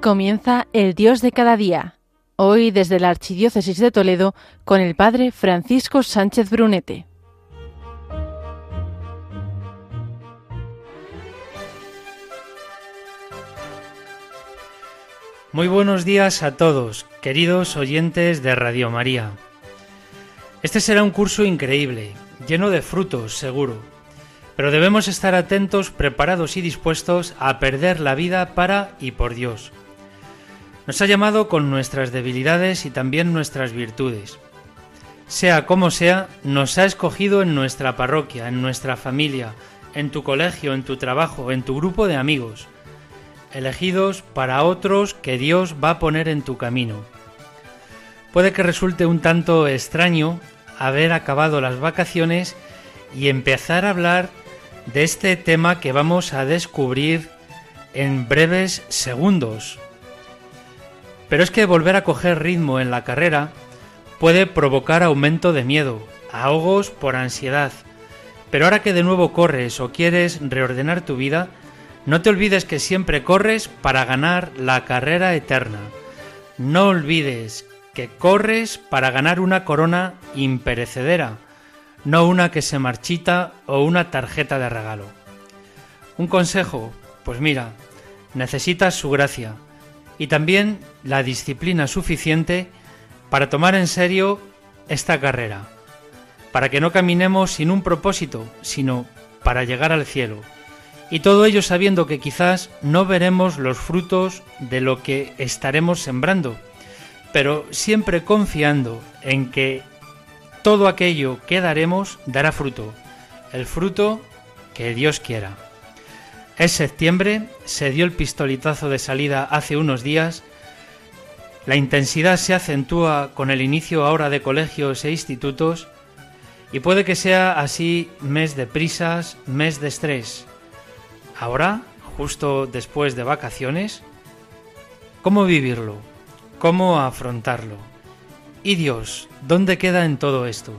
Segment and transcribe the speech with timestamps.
[0.00, 1.98] Comienza el Dios de cada día.
[2.36, 4.34] Hoy desde la Archidiócesis de Toledo
[4.64, 7.04] con el Padre Francisco Sánchez Brunete.
[15.52, 19.32] Muy buenos días a todos, queridos oyentes de Radio María.
[20.62, 22.12] Este será un curso increíble,
[22.48, 23.76] lleno de frutos, seguro.
[24.56, 29.72] Pero debemos estar atentos, preparados y dispuestos a perder la vida para y por Dios.
[30.90, 34.40] Nos ha llamado con nuestras debilidades y también nuestras virtudes.
[35.28, 39.54] Sea como sea, nos ha escogido en nuestra parroquia, en nuestra familia,
[39.94, 42.66] en tu colegio, en tu trabajo, en tu grupo de amigos,
[43.52, 47.04] elegidos para otros que Dios va a poner en tu camino.
[48.32, 50.40] Puede que resulte un tanto extraño
[50.76, 52.56] haber acabado las vacaciones
[53.14, 54.28] y empezar a hablar
[54.92, 57.28] de este tema que vamos a descubrir
[57.94, 59.79] en breves segundos.
[61.30, 63.52] Pero es que volver a coger ritmo en la carrera
[64.18, 67.72] puede provocar aumento de miedo, ahogos por ansiedad.
[68.50, 71.48] Pero ahora que de nuevo corres o quieres reordenar tu vida,
[72.04, 75.78] no te olvides que siempre corres para ganar la carrera eterna.
[76.58, 77.64] No olvides
[77.94, 81.38] que corres para ganar una corona imperecedera,
[82.04, 85.06] no una que se marchita o una tarjeta de regalo.
[86.18, 86.92] Un consejo,
[87.24, 87.72] pues mira,
[88.34, 89.54] necesitas su gracia
[90.20, 92.68] y también la disciplina suficiente
[93.30, 94.38] para tomar en serio
[94.86, 95.62] esta carrera,
[96.52, 99.06] para que no caminemos sin un propósito, sino
[99.42, 100.42] para llegar al cielo.
[101.10, 106.54] Y todo ello sabiendo que quizás no veremos los frutos de lo que estaremos sembrando,
[107.32, 109.82] pero siempre confiando en que
[110.62, 112.92] todo aquello que daremos dará fruto,
[113.54, 114.20] el fruto
[114.74, 115.69] que Dios quiera.
[116.60, 120.42] Es septiembre, se dio el pistoletazo de salida hace unos días,
[121.64, 125.88] la intensidad se acentúa con el inicio ahora de colegios e institutos
[126.70, 130.44] y puede que sea así mes de prisas, mes de estrés.
[131.38, 131.80] Ahora,
[132.18, 134.02] justo después de vacaciones,
[135.22, 135.96] ¿cómo vivirlo?
[136.58, 137.78] ¿Cómo afrontarlo?
[138.62, 140.74] ¿Y Dios, dónde queda en todo esto?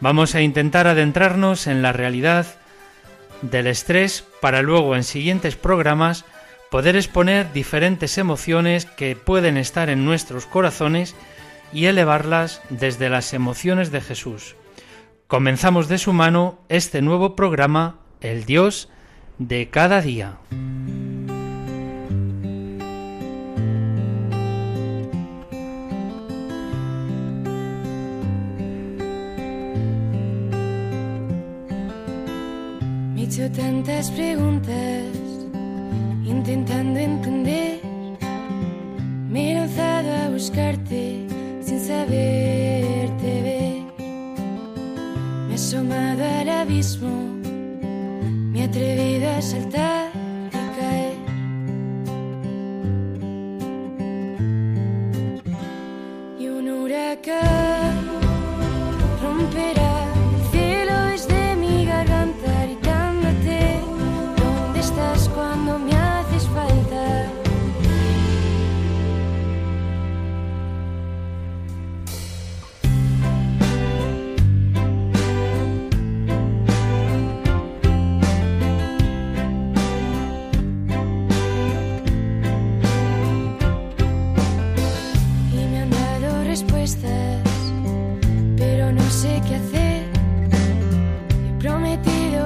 [0.00, 2.46] Vamos a intentar adentrarnos en la realidad
[3.50, 6.24] del estrés para luego en siguientes programas
[6.70, 11.14] poder exponer diferentes emociones que pueden estar en nuestros corazones
[11.72, 14.56] y elevarlas desde las emociones de Jesús.
[15.26, 18.88] Comenzamos de su mano este nuevo programa, El Dios
[19.38, 20.38] de cada día.
[33.34, 35.02] Hecho tantas preguntas
[36.24, 37.80] intentando entender.
[39.28, 41.26] Me he lanzado a buscarte
[41.60, 43.82] sin saberte ver.
[45.48, 47.10] Me he asomado al abismo,
[48.52, 50.13] me he atrevido a saltar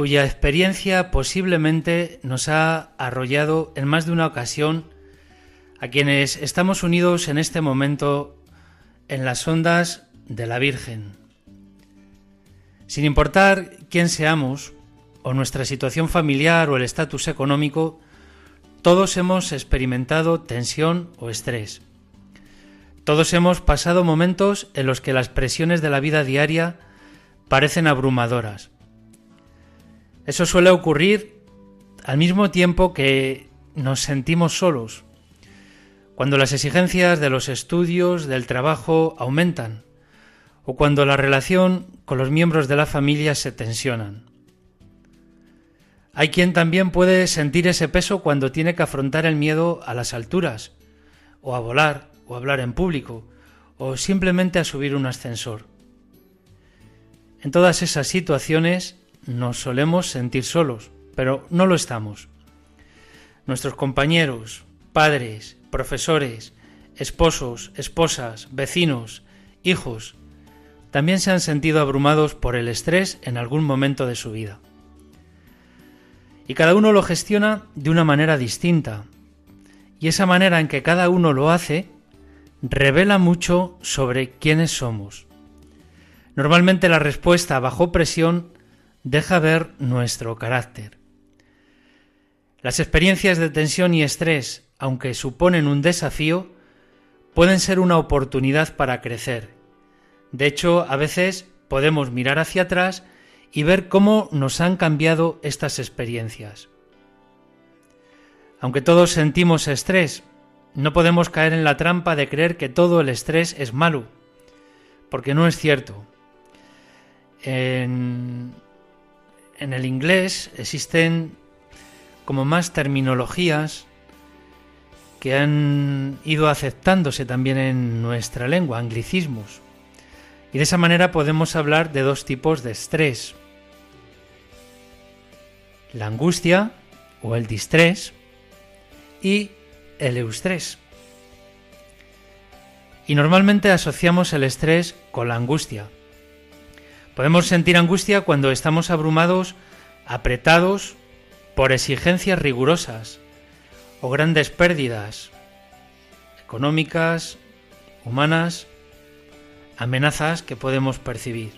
[0.00, 4.86] cuya experiencia posiblemente nos ha arrollado en más de una ocasión
[5.78, 8.42] a quienes estamos unidos en este momento
[9.08, 11.18] en las ondas de la Virgen.
[12.86, 14.72] Sin importar quién seamos,
[15.22, 18.00] o nuestra situación familiar o el estatus económico,
[18.80, 21.82] todos hemos experimentado tensión o estrés.
[23.04, 26.78] Todos hemos pasado momentos en los que las presiones de la vida diaria
[27.48, 28.70] parecen abrumadoras.
[30.30, 31.42] Eso suele ocurrir
[32.04, 35.02] al mismo tiempo que nos sentimos solos,
[36.14, 39.82] cuando las exigencias de los estudios, del trabajo aumentan,
[40.64, 44.30] o cuando la relación con los miembros de la familia se tensionan.
[46.14, 50.14] Hay quien también puede sentir ese peso cuando tiene que afrontar el miedo a las
[50.14, 50.70] alturas,
[51.42, 53.26] o a volar, o a hablar en público,
[53.78, 55.64] o simplemente a subir un ascensor.
[57.42, 58.99] En todas esas situaciones
[59.30, 62.28] nos solemos sentir solos, pero no lo estamos.
[63.46, 66.52] Nuestros compañeros, padres, profesores,
[66.96, 69.22] esposos, esposas, vecinos,
[69.62, 70.16] hijos,
[70.90, 74.58] también se han sentido abrumados por el estrés en algún momento de su vida.
[76.48, 79.04] Y cada uno lo gestiona de una manera distinta.
[80.00, 81.88] Y esa manera en que cada uno lo hace
[82.62, 85.26] revela mucho sobre quiénes somos.
[86.34, 88.48] Normalmente la respuesta bajo presión
[89.02, 90.98] deja ver nuestro carácter.
[92.60, 96.52] Las experiencias de tensión y estrés, aunque suponen un desafío,
[97.34, 99.54] pueden ser una oportunidad para crecer.
[100.32, 103.04] De hecho, a veces podemos mirar hacia atrás
[103.52, 106.68] y ver cómo nos han cambiado estas experiencias.
[108.60, 110.22] Aunque todos sentimos estrés,
[110.74, 114.04] no podemos caer en la trampa de creer que todo el estrés es malo,
[115.10, 116.04] porque no es cierto.
[117.42, 118.52] En,
[119.60, 121.36] en el inglés existen
[122.24, 123.86] como más terminologías
[125.20, 129.60] que han ido aceptándose también en nuestra lengua, anglicismos.
[130.52, 133.34] Y de esa manera podemos hablar de dos tipos de estrés.
[135.92, 136.72] La angustia
[137.22, 138.14] o el distrés
[139.22, 139.50] y
[139.98, 140.78] el eustrés.
[143.06, 145.88] Y normalmente asociamos el estrés con la angustia.
[147.20, 149.54] Podemos sentir angustia cuando estamos abrumados,
[150.06, 150.94] apretados
[151.54, 153.20] por exigencias rigurosas
[154.00, 155.30] o grandes pérdidas
[156.42, 157.36] económicas,
[158.06, 158.68] humanas,
[159.76, 161.52] amenazas que podemos percibir.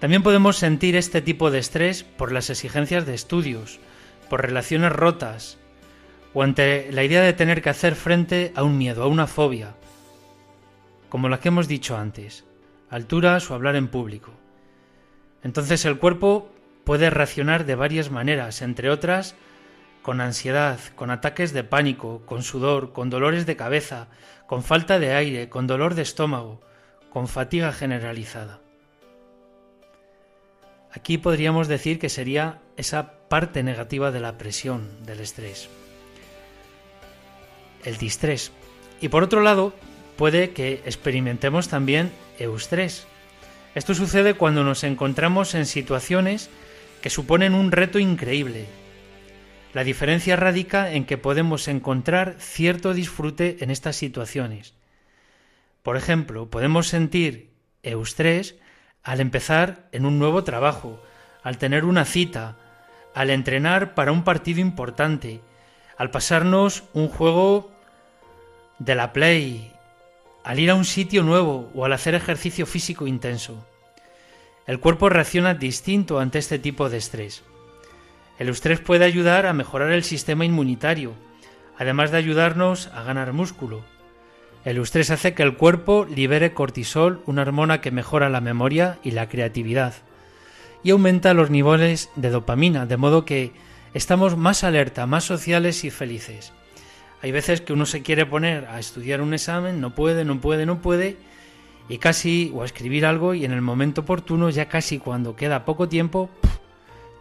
[0.00, 3.78] También podemos sentir este tipo de estrés por las exigencias de estudios,
[4.28, 5.56] por relaciones rotas,
[6.34, 9.76] o ante la idea de tener que hacer frente a un miedo, a una fobia,
[11.08, 12.49] como la que hemos dicho antes
[12.90, 14.32] alturas o hablar en público.
[15.42, 16.50] Entonces el cuerpo
[16.84, 19.34] puede reaccionar de varias maneras, entre otras
[20.02, 24.08] con ansiedad, con ataques de pánico, con sudor, con dolores de cabeza,
[24.46, 26.60] con falta de aire, con dolor de estómago,
[27.10, 28.60] con fatiga generalizada.
[30.92, 35.68] Aquí podríamos decir que sería esa parte negativa de la presión, del estrés.
[37.84, 38.52] El distrés.
[39.00, 39.72] Y por otro lado,
[40.16, 42.10] puede que experimentemos también
[42.40, 43.06] eustrés.
[43.74, 46.50] Esto sucede cuando nos encontramos en situaciones
[47.02, 48.66] que suponen un reto increíble.
[49.72, 54.74] La diferencia radica en que podemos encontrar cierto disfrute en estas situaciones.
[55.82, 57.50] Por ejemplo, podemos sentir
[57.82, 58.56] eustrés
[59.02, 61.00] al empezar en un nuevo trabajo,
[61.42, 62.56] al tener una cita,
[63.14, 65.40] al entrenar para un partido importante,
[65.96, 67.72] al pasarnos un juego
[68.78, 69.72] de la Play
[70.44, 73.64] al ir a un sitio nuevo o al hacer ejercicio físico intenso.
[74.66, 77.42] El cuerpo reacciona distinto ante este tipo de estrés.
[78.38, 81.14] El estrés puede ayudar a mejorar el sistema inmunitario,
[81.76, 83.82] además de ayudarnos a ganar músculo.
[84.64, 89.10] El estrés hace que el cuerpo libere cortisol, una hormona que mejora la memoria y
[89.12, 89.94] la creatividad,
[90.82, 93.52] y aumenta los niveles de dopamina, de modo que
[93.94, 96.52] estamos más alerta, más sociales y felices.
[97.22, 100.64] Hay veces que uno se quiere poner a estudiar un examen, no puede, no puede,
[100.64, 101.16] no puede,
[101.88, 105.64] y casi, o a escribir algo, y en el momento oportuno, ya casi cuando queda
[105.64, 106.30] poco tiempo,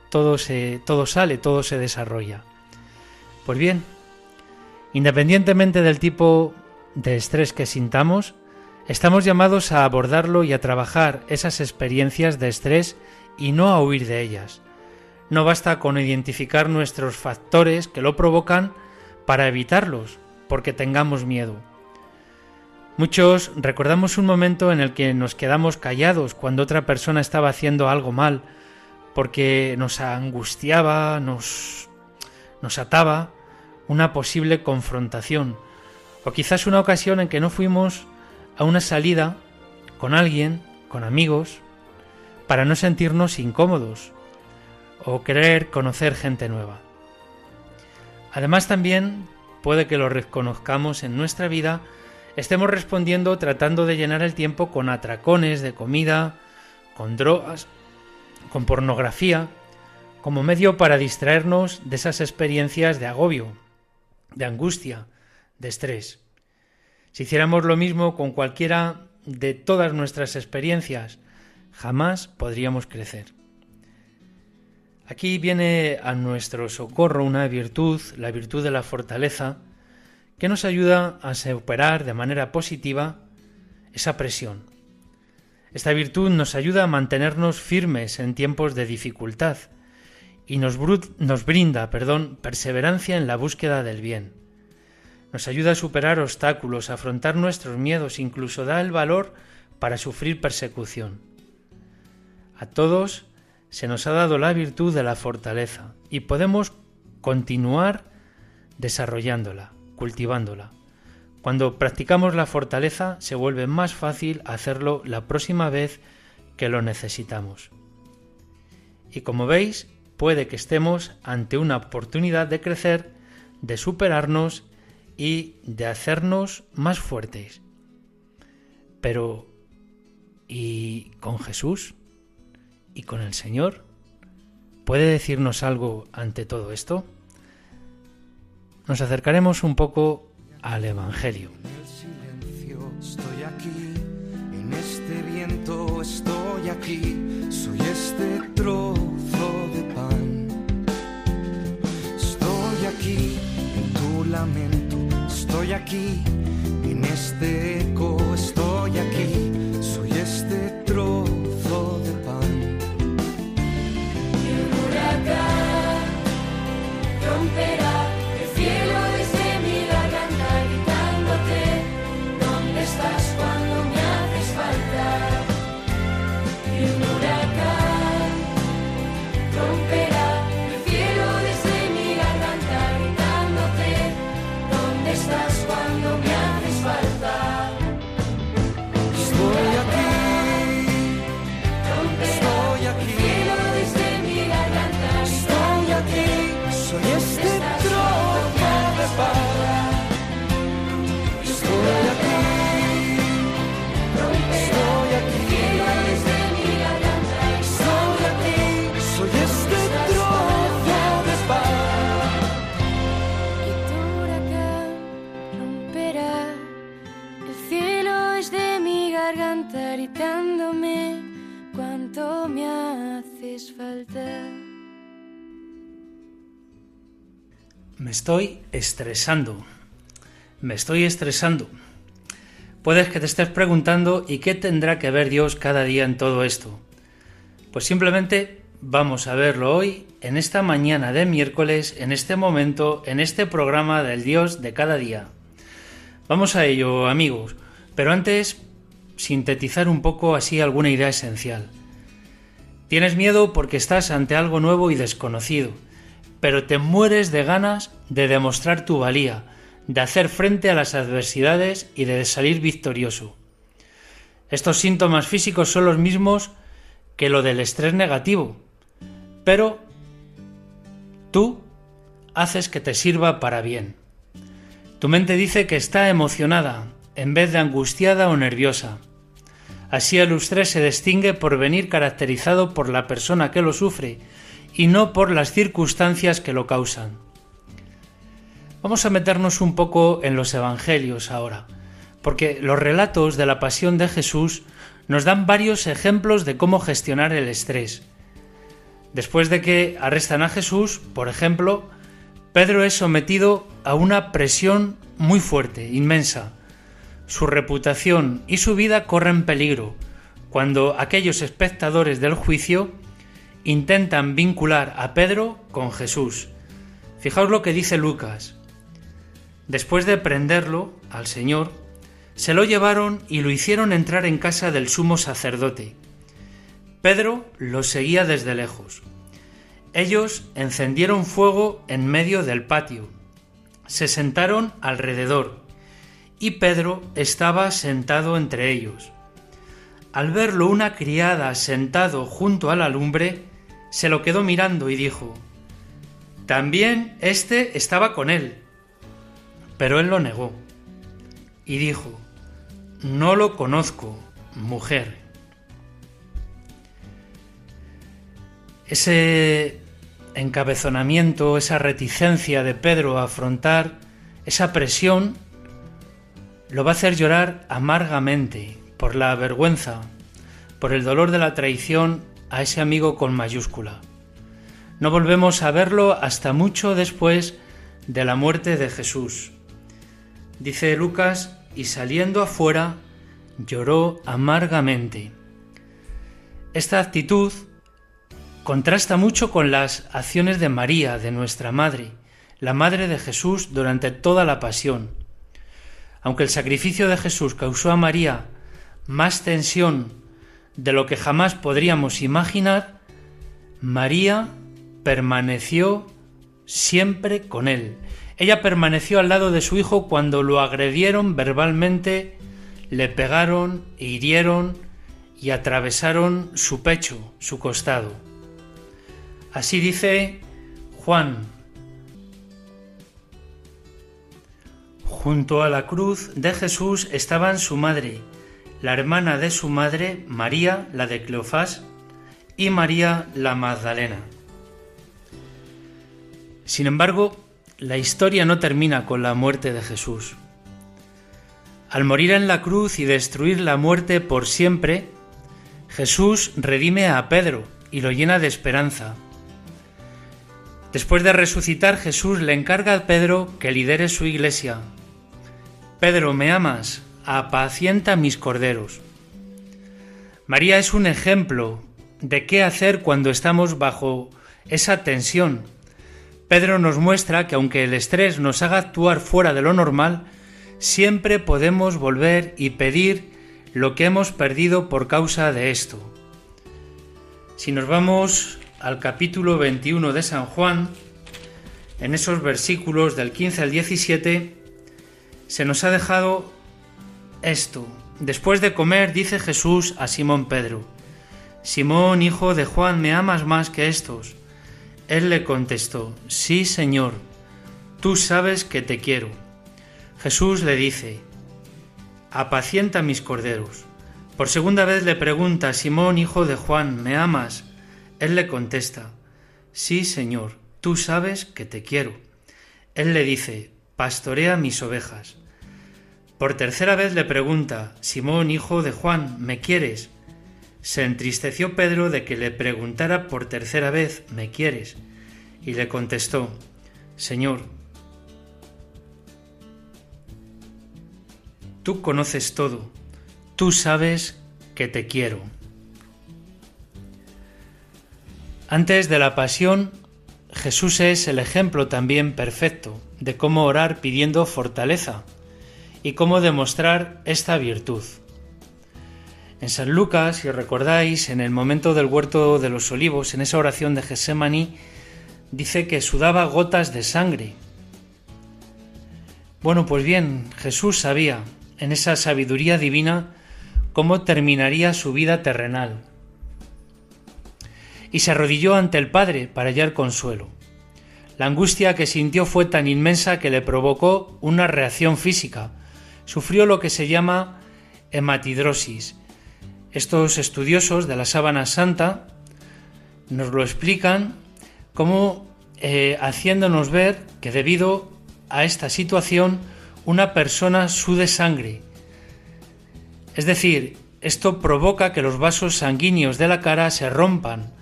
[0.10, 2.44] todo, se, todo sale, todo se desarrolla.
[3.46, 3.84] Pues bien,
[4.94, 6.54] independientemente del tipo
[6.96, 8.36] de estrés que sintamos,
[8.88, 12.96] estamos llamados a abordarlo y a trabajar esas experiencias de estrés
[13.38, 14.62] y no a huir de ellas.
[15.30, 18.74] No basta con identificar nuestros factores que lo provocan,
[19.30, 20.18] para evitarlos,
[20.48, 21.58] porque tengamos miedo.
[22.98, 27.90] Muchos recordamos un momento en el que nos quedamos callados cuando otra persona estaba haciendo
[27.90, 28.42] algo mal,
[29.14, 31.92] porque nos angustiaba, nos,
[32.64, 33.30] nos ataba
[33.88, 35.58] una posible confrontación,
[36.26, 38.08] o quizás una ocasión en que no fuimos
[38.58, 39.38] a una salida
[40.00, 41.60] con alguien, con amigos,
[42.48, 44.12] para no sentirnos incómodos
[45.06, 46.89] o querer conocer gente nueva.
[48.32, 49.28] Además también
[49.62, 51.82] puede que lo reconozcamos en nuestra vida,
[52.36, 56.36] estemos respondiendo tratando de llenar el tiempo con atracones de comida,
[56.96, 57.68] con drogas,
[58.52, 59.48] con pornografía,
[60.22, 63.54] como medio para distraernos de esas experiencias de agobio,
[64.36, 65.08] de angustia,
[65.58, 66.20] de estrés.
[67.12, 71.20] Si hiciéramos lo mismo con cualquiera de todas nuestras experiencias,
[71.72, 73.39] jamás podríamos crecer.
[75.10, 79.58] Aquí viene a nuestro socorro una virtud, la virtud de la fortaleza,
[80.38, 83.18] que nos ayuda a superar de manera positiva
[83.92, 84.66] esa presión.
[85.74, 89.58] Esta virtud nos ayuda a mantenernos firmes en tiempos de dificultad
[90.46, 94.34] y nos, brinda, perdón, perseverancia en la búsqueda del bien.
[95.34, 99.34] Nos ayuda a superar obstáculos, a afrontar nuestros miedos, incluso da el valor
[99.80, 101.20] para sufrir persecución.
[102.60, 103.26] A todos
[103.70, 106.74] se nos ha dado la virtud de la fortaleza y podemos
[107.22, 108.06] continuar
[108.78, 110.72] desarrollándola, cultivándola.
[111.42, 116.00] Cuando practicamos la fortaleza se vuelve más fácil hacerlo la próxima vez
[116.58, 117.72] que lo necesitamos.
[119.12, 123.12] Y como veis, puede que estemos ante una oportunidad de crecer,
[123.62, 124.66] de superarnos
[125.18, 127.62] y de hacernos más fuertes.
[129.02, 129.48] Pero,
[130.48, 131.96] ¿y con Jesús?
[133.00, 133.86] ¿Y con el Señor?
[134.84, 137.06] ¿Puede decirnos algo ante todo esto?
[138.88, 140.28] Nos acercaremos un poco
[140.62, 141.50] al Evangelio.
[141.64, 143.94] En el silencio estoy aquí,
[144.52, 150.50] en este viento estoy aquí, soy este trozo de pan.
[152.18, 153.40] Estoy aquí
[153.78, 156.22] en tu lamento, estoy aquí
[156.84, 159.49] en este eco, estoy aquí,
[185.12, 185.89] estás cuando
[219.94, 221.20] gritándome
[221.74, 224.48] cuánto me haces falta.
[227.98, 229.66] Me estoy estresando.
[230.62, 231.70] Me estoy estresando.
[232.84, 236.44] Puedes que te estés preguntando ¿y qué tendrá que ver Dios cada día en todo
[236.44, 236.80] esto?
[237.72, 243.20] Pues simplemente vamos a verlo hoy, en esta mañana de miércoles, en este momento, en
[243.20, 245.28] este programa del Dios de cada día.
[246.28, 247.56] Vamos a ello, amigos,
[247.96, 248.62] pero antes
[249.20, 251.70] sintetizar un poco así alguna idea esencial.
[252.88, 255.72] Tienes miedo porque estás ante algo nuevo y desconocido,
[256.40, 259.44] pero te mueres de ganas de demostrar tu valía,
[259.88, 263.36] de hacer frente a las adversidades y de salir victorioso.
[264.50, 266.52] Estos síntomas físicos son los mismos
[267.18, 268.56] que lo del estrés negativo,
[269.44, 269.80] pero
[271.32, 271.60] tú
[272.34, 273.96] haces que te sirva para bien.
[275.00, 279.00] Tu mente dice que está emocionada en vez de angustiada o nerviosa.
[279.92, 284.20] Así el estrés se distingue por venir caracterizado por la persona que lo sufre
[284.74, 287.18] y no por las circunstancias que lo causan.
[288.82, 291.68] Vamos a meternos un poco en los Evangelios ahora,
[292.22, 294.64] porque los relatos de la pasión de Jesús
[295.08, 298.04] nos dan varios ejemplos de cómo gestionar el estrés.
[299.14, 301.90] Después de que arrestan a Jesús, por ejemplo,
[302.54, 306.54] Pedro es sometido a una presión muy fuerte, inmensa.
[307.30, 309.94] Su reputación y su vida corren peligro
[310.50, 312.90] cuando aquellos espectadores del juicio
[313.64, 316.50] intentan vincular a Pedro con Jesús.
[317.20, 318.56] Fijaos lo que dice Lucas.
[319.68, 321.72] Después de prenderlo al Señor,
[322.34, 325.96] se lo llevaron y lo hicieron entrar en casa del sumo sacerdote.
[327.04, 329.04] Pedro lo seguía desde lejos.
[329.94, 333.08] Ellos encendieron fuego en medio del patio.
[333.86, 335.69] Se sentaron alrededor
[336.40, 339.12] y Pedro estaba sentado entre ellos.
[340.14, 343.44] Al verlo una criada sentado junto a la lumbre,
[343.92, 345.36] se lo quedó mirando y dijo,
[346.46, 348.56] También éste estaba con él.
[349.78, 350.52] Pero él lo negó
[351.66, 352.20] y dijo,
[353.04, 354.18] No lo conozco,
[354.56, 355.18] mujer.
[358.88, 359.82] Ese
[360.34, 364.00] encabezonamiento, esa reticencia de Pedro a afrontar
[364.46, 365.38] esa presión
[366.70, 370.02] lo va a hacer llorar amargamente por la vergüenza,
[370.80, 374.02] por el dolor de la traición a ese amigo con mayúscula.
[375.00, 377.56] No volvemos a verlo hasta mucho después
[378.08, 379.52] de la muerte de Jesús.
[380.60, 382.96] Dice Lucas, y saliendo afuera,
[383.66, 385.32] lloró amargamente.
[386.74, 387.54] Esta actitud
[388.64, 392.12] contrasta mucho con las acciones de María, de nuestra Madre,
[392.60, 395.19] la Madre de Jesús durante toda la pasión.
[396.22, 398.46] Aunque el sacrificio de Jesús causó a María
[399.08, 400.14] más tensión
[400.76, 403.00] de lo que jamás podríamos imaginar,
[403.82, 404.50] María
[405.04, 406.08] permaneció
[406.66, 407.98] siempre con él.
[408.38, 412.38] Ella permaneció al lado de su hijo cuando lo agredieron verbalmente,
[412.90, 414.78] le pegaron, hirieron
[415.42, 418.14] y atravesaron su pecho, su costado.
[419.52, 420.40] Así dice
[420.98, 421.59] Juan.
[425.22, 428.22] Junto a la cruz de Jesús estaban su madre,
[428.82, 431.84] la hermana de su madre, María, la de Cleofás,
[432.56, 434.20] y María la Magdalena.
[436.64, 437.38] Sin embargo,
[437.80, 440.36] la historia no termina con la muerte de Jesús.
[441.90, 445.10] Al morir en la cruz y destruir la muerte por siempre,
[445.90, 449.16] Jesús redime a Pedro y lo llena de esperanza.
[450.94, 454.80] Después de resucitar, Jesús le encarga a Pedro que lidere su iglesia.
[456.00, 457.02] Pedro, ¿me amas?
[457.26, 459.02] Apacienta mis corderos.
[460.48, 461.84] María es un ejemplo
[462.22, 464.30] de qué hacer cuando estamos bajo
[464.70, 465.64] esa tensión.
[466.48, 470.24] Pedro nos muestra que aunque el estrés nos haga actuar fuera de lo normal,
[470.78, 473.34] siempre podemos volver y pedir
[473.74, 476.00] lo que hemos perdido por causa de esto.
[477.58, 480.92] Si nos vamos al capítulo 21 de San Juan,
[482.00, 484.59] en esos versículos del 15 al 17,
[485.50, 486.50] se nos ha dejado
[487.42, 487.88] esto.
[488.20, 490.88] Después de comer, dice Jesús a Simón Pedro,
[491.64, 494.36] Simón, hijo de Juan, ¿me amas más que estos?
[495.08, 497.14] Él le contestó, Sí, Señor,
[498.00, 499.30] tú sabes que te quiero.
[500.20, 501.20] Jesús le dice,
[502.32, 503.86] Apacienta mis corderos.
[504.38, 507.64] Por segunda vez le pregunta, Simón, hijo de Juan, ¿me amas?
[508.20, 509.12] Él le contesta,
[509.74, 512.14] Sí, Señor, tú sabes que te quiero.
[512.94, 515.39] Él le dice, Pastorea mis ovejas.
[516.40, 520.10] Por tercera vez le pregunta, Simón, hijo de Juan, ¿me quieres?
[520.82, 524.96] Se entristeció Pedro de que le preguntara por tercera vez, ¿me quieres?
[525.66, 526.50] Y le contestó,
[527.18, 527.60] Señor,
[531.84, 532.90] tú conoces todo,
[533.58, 534.40] tú sabes
[534.76, 535.42] que te quiero.
[538.70, 539.92] Antes de la pasión,
[540.54, 545.26] Jesús es el ejemplo también perfecto de cómo orar pidiendo fortaleza
[546.04, 548.04] y cómo demostrar esta virtud.
[549.62, 553.58] En San Lucas, si recordáis, en el momento del huerto de los olivos, en esa
[553.58, 554.78] oración de Gesemaní,
[555.52, 557.54] dice que sudaba gotas de sangre.
[559.62, 561.44] Bueno, pues bien, Jesús sabía,
[561.78, 563.36] en esa sabiduría divina,
[563.92, 566.02] cómo terminaría su vida terrenal.
[568.12, 570.48] Y se arrodilló ante el Padre para hallar consuelo.
[571.38, 575.72] La angustia que sintió fue tan inmensa que le provocó una reacción física.
[576.30, 577.60] Sufrió lo que se llama
[578.12, 579.16] hematidrosis,
[579.92, 582.28] estos estudiosos de la sábana santa
[583.32, 584.36] nos lo explican
[584.94, 588.12] como eh, haciéndonos ver que debido
[588.48, 589.60] a esta situación
[590.06, 591.82] una persona sude sangre.
[593.34, 597.74] Es decir, esto provoca que los vasos sanguíneos de la cara se rompan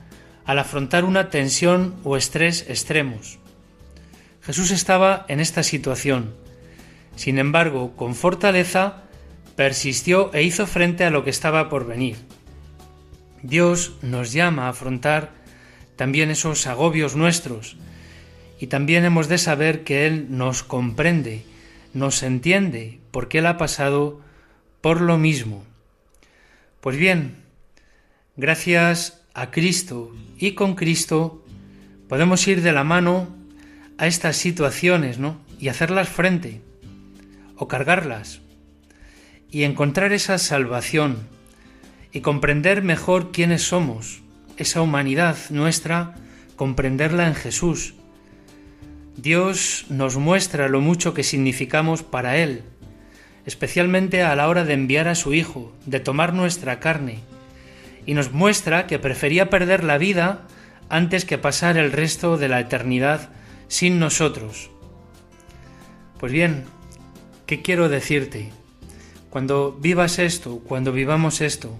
[0.45, 3.39] al afrontar una tensión o estrés extremos.
[4.41, 6.46] Jesús estaba en esta situación.
[7.17, 9.03] Sin embargo, con fortaleza,
[9.55, 12.15] persistió e hizo frente a lo que estaba por venir.
[13.41, 15.31] Dios nos llama a afrontar
[15.95, 17.75] también esos agobios nuestros
[18.59, 21.43] y también hemos de saber que Él nos comprende,
[21.95, 24.21] nos entiende, porque Él ha pasado
[24.81, 25.63] por lo mismo.
[26.81, 27.37] Pues bien,
[28.35, 31.43] gracias a Cristo y con Cristo
[32.07, 33.35] podemos ir de la mano
[33.97, 35.41] a estas situaciones, ¿no?
[35.59, 36.61] Y hacerlas frente
[37.57, 38.41] o cargarlas
[39.49, 41.27] y encontrar esa salvación
[42.11, 44.21] y comprender mejor quiénes somos,
[44.57, 46.15] esa humanidad nuestra,
[46.55, 47.95] comprenderla en Jesús.
[49.15, 52.63] Dios nos muestra lo mucho que significamos para Él,
[53.45, 57.19] especialmente a la hora de enviar a su Hijo, de tomar nuestra carne,
[58.05, 60.47] y nos muestra que prefería perder la vida
[60.89, 63.29] antes que pasar el resto de la eternidad
[63.67, 64.69] sin nosotros.
[66.19, 66.65] Pues bien,
[67.47, 68.49] ¿qué quiero decirte?
[69.29, 71.75] Cuando vivas esto, cuando vivamos esto,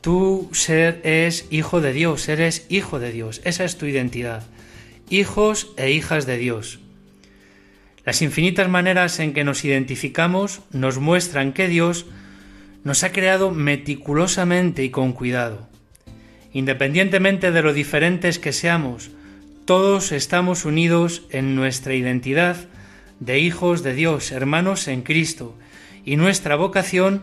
[0.00, 4.42] tú ser es hijo de Dios, eres hijo de Dios, esa es tu identidad,
[5.10, 6.80] hijos e hijas de Dios.
[8.04, 12.06] Las infinitas maneras en que nos identificamos nos muestran que Dios
[12.82, 15.68] nos ha creado meticulosamente y con cuidado.
[16.52, 19.10] Independientemente de lo diferentes que seamos,
[19.66, 22.56] todos estamos unidos en nuestra identidad
[23.24, 25.54] de hijos de Dios, hermanos en Cristo,
[26.04, 27.22] y nuestra vocación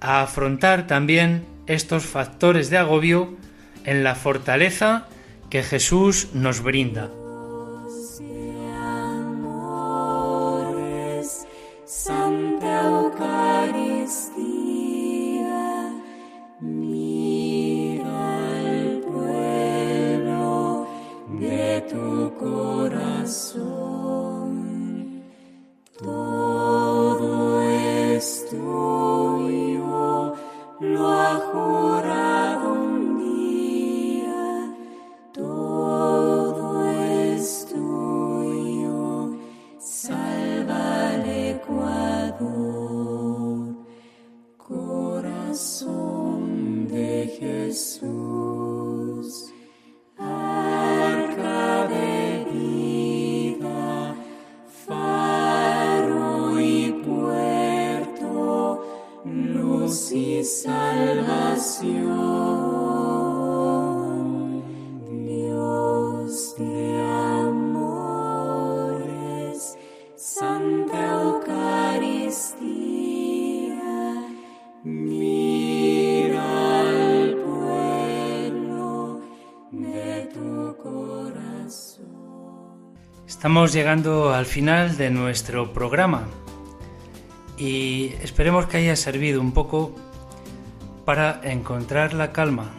[0.00, 3.34] a afrontar también estos factores de agobio
[3.84, 5.08] en la fortaleza
[5.48, 7.10] que Jesús nos brinda.
[11.86, 13.92] Santa Eucaristía,
[16.60, 18.04] mira
[18.58, 20.86] al pueblo
[21.38, 23.93] de tu corazón.
[83.44, 86.26] Estamos llegando al final de nuestro programa
[87.58, 89.94] y esperemos que haya servido un poco
[91.04, 92.70] para encontrar la calma.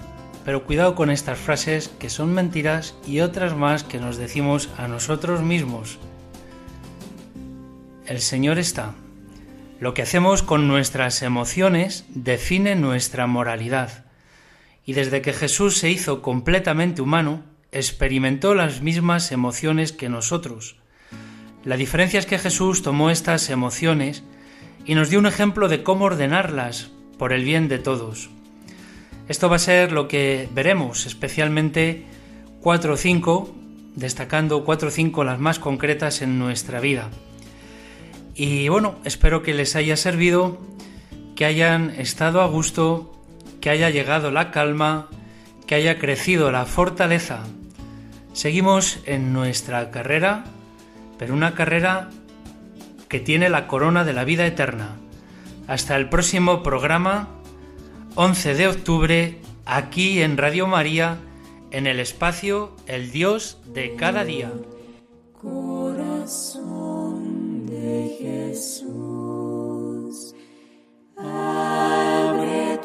[0.43, 4.87] Pero cuidado con estas frases que son mentiras y otras más que nos decimos a
[4.87, 5.99] nosotros mismos.
[8.07, 8.95] El Señor está.
[9.79, 14.05] Lo que hacemos con nuestras emociones define nuestra moralidad.
[14.83, 17.43] Y desde que Jesús se hizo completamente humano,
[17.75, 20.77] experimentó las mismas emociones que nosotros.
[21.65, 24.23] La diferencia es que Jesús tomó estas emociones
[24.85, 28.29] y nos dio un ejemplo de cómo ordenarlas por el bien de todos.
[29.27, 32.05] Esto va a ser lo que veremos, especialmente
[32.61, 33.55] 4 o 5,
[33.95, 37.09] destacando 4 o 5 las más concretas en nuestra vida.
[38.35, 40.59] Y bueno, espero que les haya servido,
[41.35, 43.19] que hayan estado a gusto,
[43.59, 45.09] que haya llegado la calma,
[45.65, 47.43] que haya crecido la fortaleza.
[48.35, 50.43] Seguimos en nuestra carrera,
[51.17, 52.09] pero una carrera
[53.07, 54.97] que tiene la corona de la vida eterna.
[55.67, 57.29] Hasta el próximo programa,
[58.15, 61.17] 11 de octubre, aquí en Radio María,
[61.71, 64.51] en el espacio El Dios de cada día.
[65.41, 66.45] Corazón
[67.67, 68.17] de
[68.51, 70.35] Jesús,
[71.17, 72.79] abre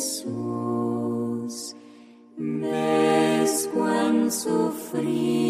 [0.00, 1.76] Jesús,
[2.38, 5.49] ves cuán sufrida